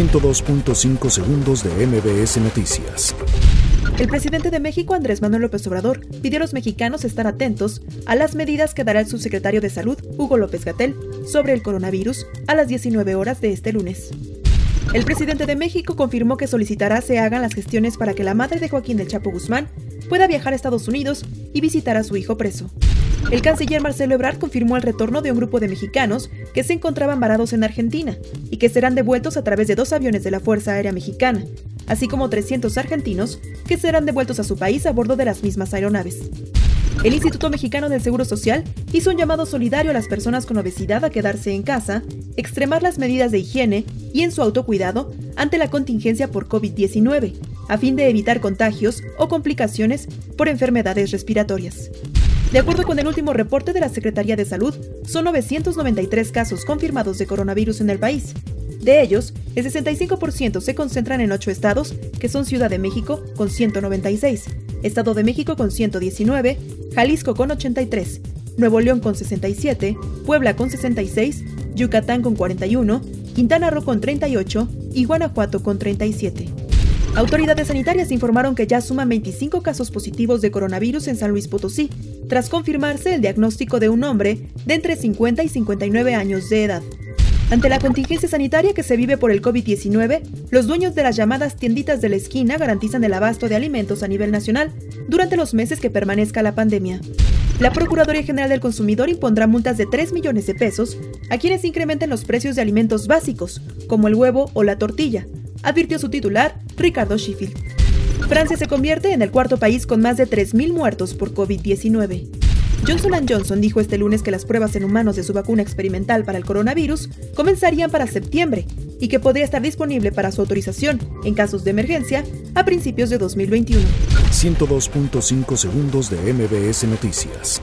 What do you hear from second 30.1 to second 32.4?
de la Fuerza Aérea Mexicana, así como